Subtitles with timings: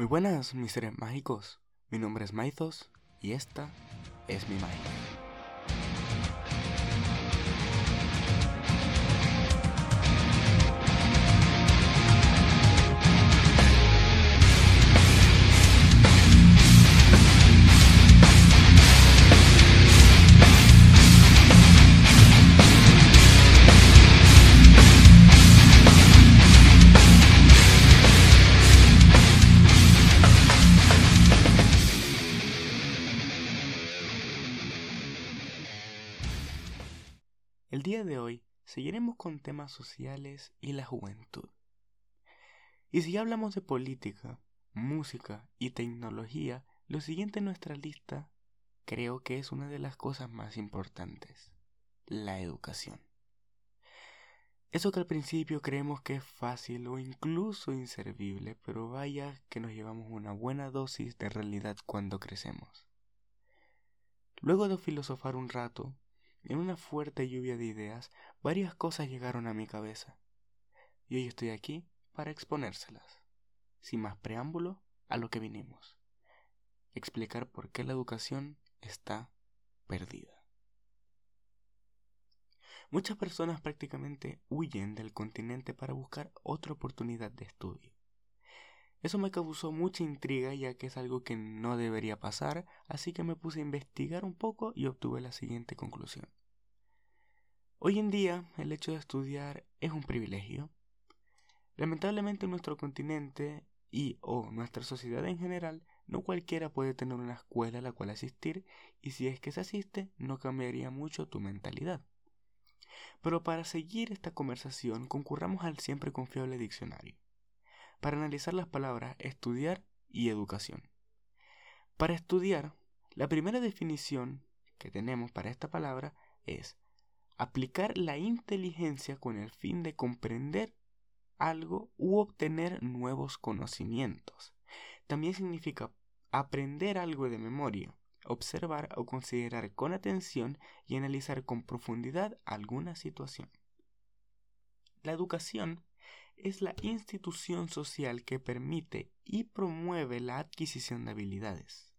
[0.00, 1.60] Muy buenas, mis seres mágicos.
[1.90, 2.88] Mi nombre es Maizos
[3.20, 3.68] y esta
[4.28, 5.09] es mi magia.
[37.90, 41.48] Día de hoy seguiremos con temas sociales y la juventud.
[42.92, 44.38] Y si hablamos de política,
[44.72, 48.30] música y tecnología, lo siguiente en nuestra lista
[48.84, 51.50] creo que es una de las cosas más importantes,
[52.06, 53.00] la educación.
[54.70, 59.72] Eso que al principio creemos que es fácil o incluso inservible, pero vaya que nos
[59.72, 62.86] llevamos una buena dosis de realidad cuando crecemos.
[64.40, 65.92] Luego de filosofar un rato,
[66.44, 68.10] en una fuerte lluvia de ideas,
[68.42, 70.18] varias cosas llegaron a mi cabeza.
[71.08, 73.20] Y hoy estoy aquí para exponérselas.
[73.80, 75.98] Sin más preámbulo, a lo que vinimos.
[76.94, 79.30] Explicar por qué la educación está
[79.86, 80.40] perdida.
[82.90, 87.92] Muchas personas prácticamente huyen del continente para buscar otra oportunidad de estudio.
[89.02, 93.24] Eso me causó mucha intriga ya que es algo que no debería pasar, así que
[93.24, 96.28] me puse a investigar un poco y obtuve la siguiente conclusión.
[97.78, 100.68] Hoy en día el hecho de estudiar es un privilegio.
[101.76, 107.34] Lamentablemente en nuestro continente y o nuestra sociedad en general, no cualquiera puede tener una
[107.34, 108.66] escuela a la cual asistir
[109.00, 112.02] y si es que se asiste no cambiaría mucho tu mentalidad.
[113.22, 117.16] Pero para seguir esta conversación concurramos al siempre confiable diccionario
[118.00, 120.88] para analizar las palabras estudiar y educación.
[121.96, 122.74] Para estudiar,
[123.14, 124.44] la primera definición
[124.78, 126.14] que tenemos para esta palabra
[126.46, 126.76] es
[127.36, 130.74] aplicar la inteligencia con el fin de comprender
[131.38, 134.54] algo u obtener nuevos conocimientos.
[135.06, 135.90] También significa
[136.30, 137.94] aprender algo de memoria,
[138.24, 143.50] observar o considerar con atención y analizar con profundidad alguna situación.
[145.02, 145.82] La educación
[146.44, 151.92] es la institución social que permite y promueve la adquisición de habilidades,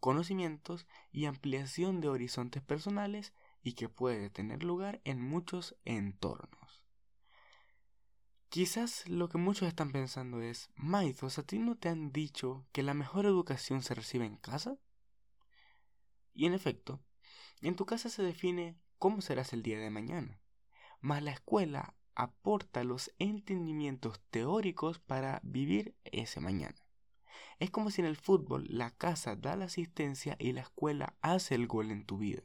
[0.00, 3.32] conocimientos y ampliación de horizontes personales
[3.62, 6.84] y que puede tener lugar en muchos entornos.
[8.48, 12.82] Quizás lo que muchos están pensando es, Maizos, ¿a ti no te han dicho que
[12.82, 14.78] la mejor educación se recibe en casa?
[16.32, 17.02] Y en efecto,
[17.60, 20.40] en tu casa se define cómo serás el día de mañana,
[21.00, 26.86] mas la escuela aporta los entendimientos teóricos para vivir ese mañana.
[27.58, 31.54] Es como si en el fútbol la casa da la asistencia y la escuela hace
[31.54, 32.42] el gol en tu vida.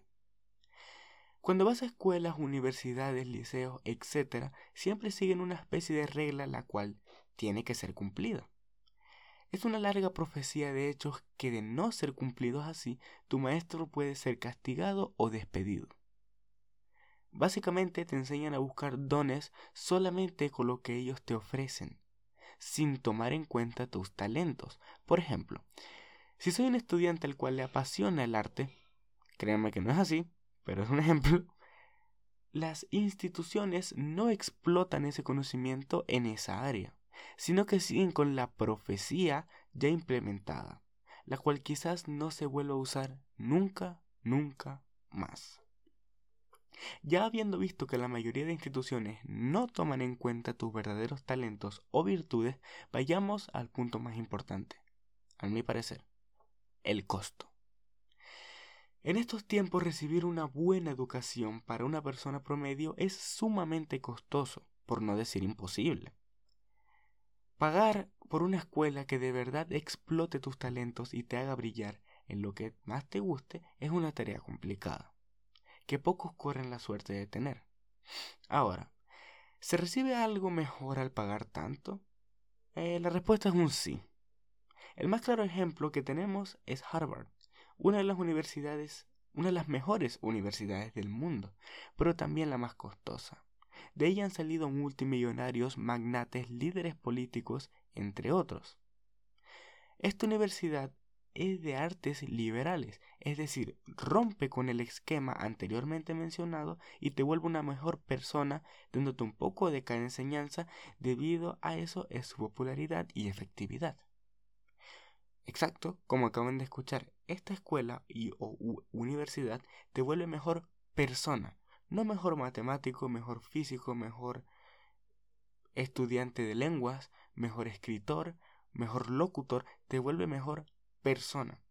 [1.42, 7.00] Cuando vas a escuelas, universidades, liceos, etc., siempre siguen una especie de regla la cual
[7.36, 8.48] tiene que ser cumplida.
[9.52, 14.16] Es una larga profecía de hechos que de no ser cumplidos así, tu maestro puede
[14.16, 15.90] ser castigado o despedido.
[17.42, 22.00] Básicamente te enseñan a buscar dones solamente con lo que ellos te ofrecen,
[22.60, 24.80] sin tomar en cuenta tus talentos.
[25.08, 25.66] Por ejemplo,
[26.38, 28.70] si soy un estudiante al cual le apasiona el arte,
[29.40, 30.30] créanme que no es así,
[30.64, 31.48] pero es un ejemplo,
[32.52, 36.96] las instituciones no explotan ese conocimiento en esa área,
[37.38, 40.84] sino que siguen con la profecía ya implementada,
[41.26, 45.61] la cual quizás no se vuelva a usar nunca, nunca más.
[47.04, 51.82] Ya habiendo visto que la mayoría de instituciones no toman en cuenta tus verdaderos talentos
[51.92, 52.58] o virtudes,
[52.92, 54.78] vayamos al punto más importante,
[55.38, 56.06] a mi parecer,
[56.84, 57.52] el costo.
[59.04, 65.02] En estos tiempos recibir una buena educación para una persona promedio es sumamente costoso, por
[65.02, 66.14] no decir imposible.
[67.58, 72.42] Pagar por una escuela que de verdad explote tus talentos y te haga brillar en
[72.42, 75.14] lo que más te guste es una tarea complicada
[75.92, 77.66] que pocos corren la suerte de tener.
[78.48, 78.94] Ahora,
[79.60, 82.00] ¿se recibe algo mejor al pagar tanto?
[82.76, 84.02] Eh, la respuesta es un sí.
[84.96, 87.28] El más claro ejemplo que tenemos es Harvard,
[87.76, 91.54] una de las universidades, una de las mejores universidades del mundo,
[91.98, 93.44] pero también la más costosa.
[93.94, 98.80] De ella han salido multimillonarios, magnates, líderes políticos, entre otros.
[100.00, 100.94] Esta universidad
[101.34, 107.48] es de artes liberales, es decir, rompe con el esquema anteriormente mencionado y te vuelve
[107.48, 110.68] una mejor persona, dándote un poco de cada enseñanza,
[111.00, 113.98] debido a eso es su popularidad y efectividad.
[115.46, 118.58] Exacto, como acaban de escuchar, esta escuela y o
[118.92, 119.62] universidad
[119.94, 121.58] te vuelve mejor persona,
[121.90, 124.44] no mejor matemático, mejor físico, mejor
[125.76, 128.36] estudiante de lenguas, mejor escritor,
[128.74, 130.66] mejor locutor, te vuelve mejor
[131.02, 131.62] persona,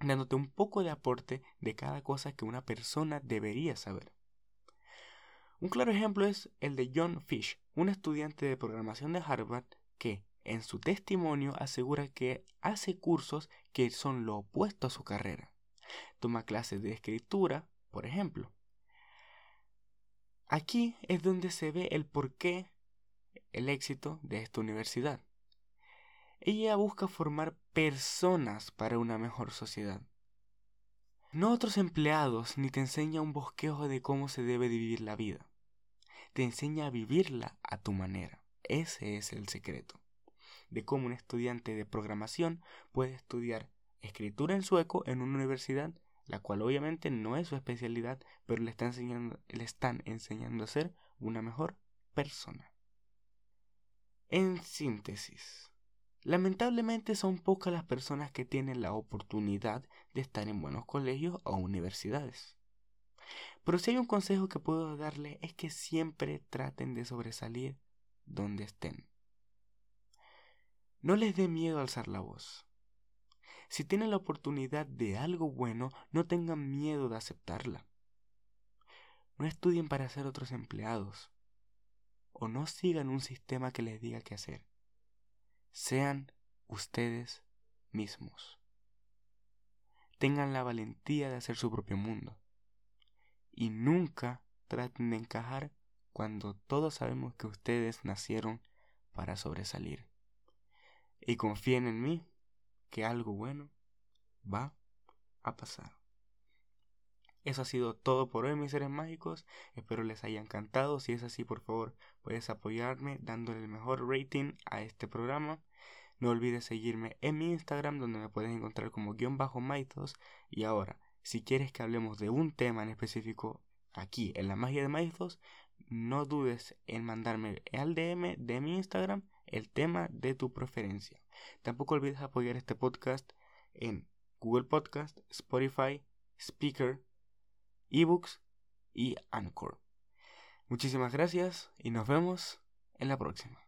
[0.00, 4.12] dándote un poco de aporte de cada cosa que una persona debería saber.
[5.60, 9.64] Un claro ejemplo es el de John Fish, un estudiante de programación de Harvard
[9.98, 15.52] que, en su testimonio, asegura que hace cursos que son lo opuesto a su carrera.
[16.20, 18.52] Toma clases de escritura, por ejemplo.
[20.48, 22.70] Aquí es donde se ve el porqué,
[23.52, 25.24] el éxito de esta universidad.
[26.40, 30.02] Ella busca formar personas para una mejor sociedad.
[31.32, 35.48] No otros empleados ni te enseña un bosquejo de cómo se debe vivir la vida.
[36.32, 38.44] Te enseña a vivirla a tu manera.
[38.62, 40.00] Ese es el secreto.
[40.70, 43.68] De cómo un estudiante de programación puede estudiar
[44.00, 45.92] escritura en sueco en una universidad,
[46.26, 50.94] la cual obviamente no es su especialidad, pero le, enseñando, le están enseñando a ser
[51.18, 51.76] una mejor
[52.14, 52.72] persona.
[54.28, 55.70] En síntesis,
[56.24, 59.84] Lamentablemente son pocas las personas que tienen la oportunidad
[60.14, 62.56] de estar en buenos colegios o universidades.
[63.62, 67.76] Pero si hay un consejo que puedo darle es que siempre traten de sobresalir
[68.24, 69.06] donde estén.
[71.02, 72.66] No les dé miedo alzar la voz.
[73.68, 77.86] Si tienen la oportunidad de algo bueno, no tengan miedo de aceptarla.
[79.36, 81.30] No estudien para ser otros empleados.
[82.32, 84.64] O no sigan un sistema que les diga qué hacer
[85.74, 86.30] sean
[86.68, 87.42] ustedes
[87.90, 88.60] mismos.
[90.18, 92.38] Tengan la valentía de hacer su propio mundo.
[93.50, 95.72] Y nunca traten de encajar
[96.12, 98.62] cuando todos sabemos que ustedes nacieron
[99.12, 100.06] para sobresalir.
[101.20, 102.24] Y confíen en mí
[102.90, 103.68] que algo bueno
[104.46, 104.76] va
[105.42, 106.03] a pasar.
[107.44, 109.44] Eso ha sido todo por hoy, mis seres mágicos.
[109.74, 110.98] Espero les haya encantado.
[110.98, 115.60] Si es así, por favor, puedes apoyarme dándole el mejor rating a este programa.
[116.18, 120.14] No olvides seguirme en mi Instagram, donde me puedes encontrar como guion bajo Maitos.
[120.50, 123.62] Y ahora, si quieres que hablemos de un tema en específico
[123.92, 125.38] aquí en la magia de Maitos,
[125.88, 131.20] no dudes en mandarme al DM de mi Instagram el tema de tu preferencia.
[131.62, 133.32] Tampoco olvides apoyar este podcast
[133.74, 134.08] en
[134.40, 136.02] Google Podcast, Spotify,
[136.38, 137.02] Speaker,
[138.00, 138.40] ebooks
[138.92, 139.80] y Anchor.
[140.68, 142.60] Muchísimas gracias y nos vemos
[142.98, 143.63] en la próxima.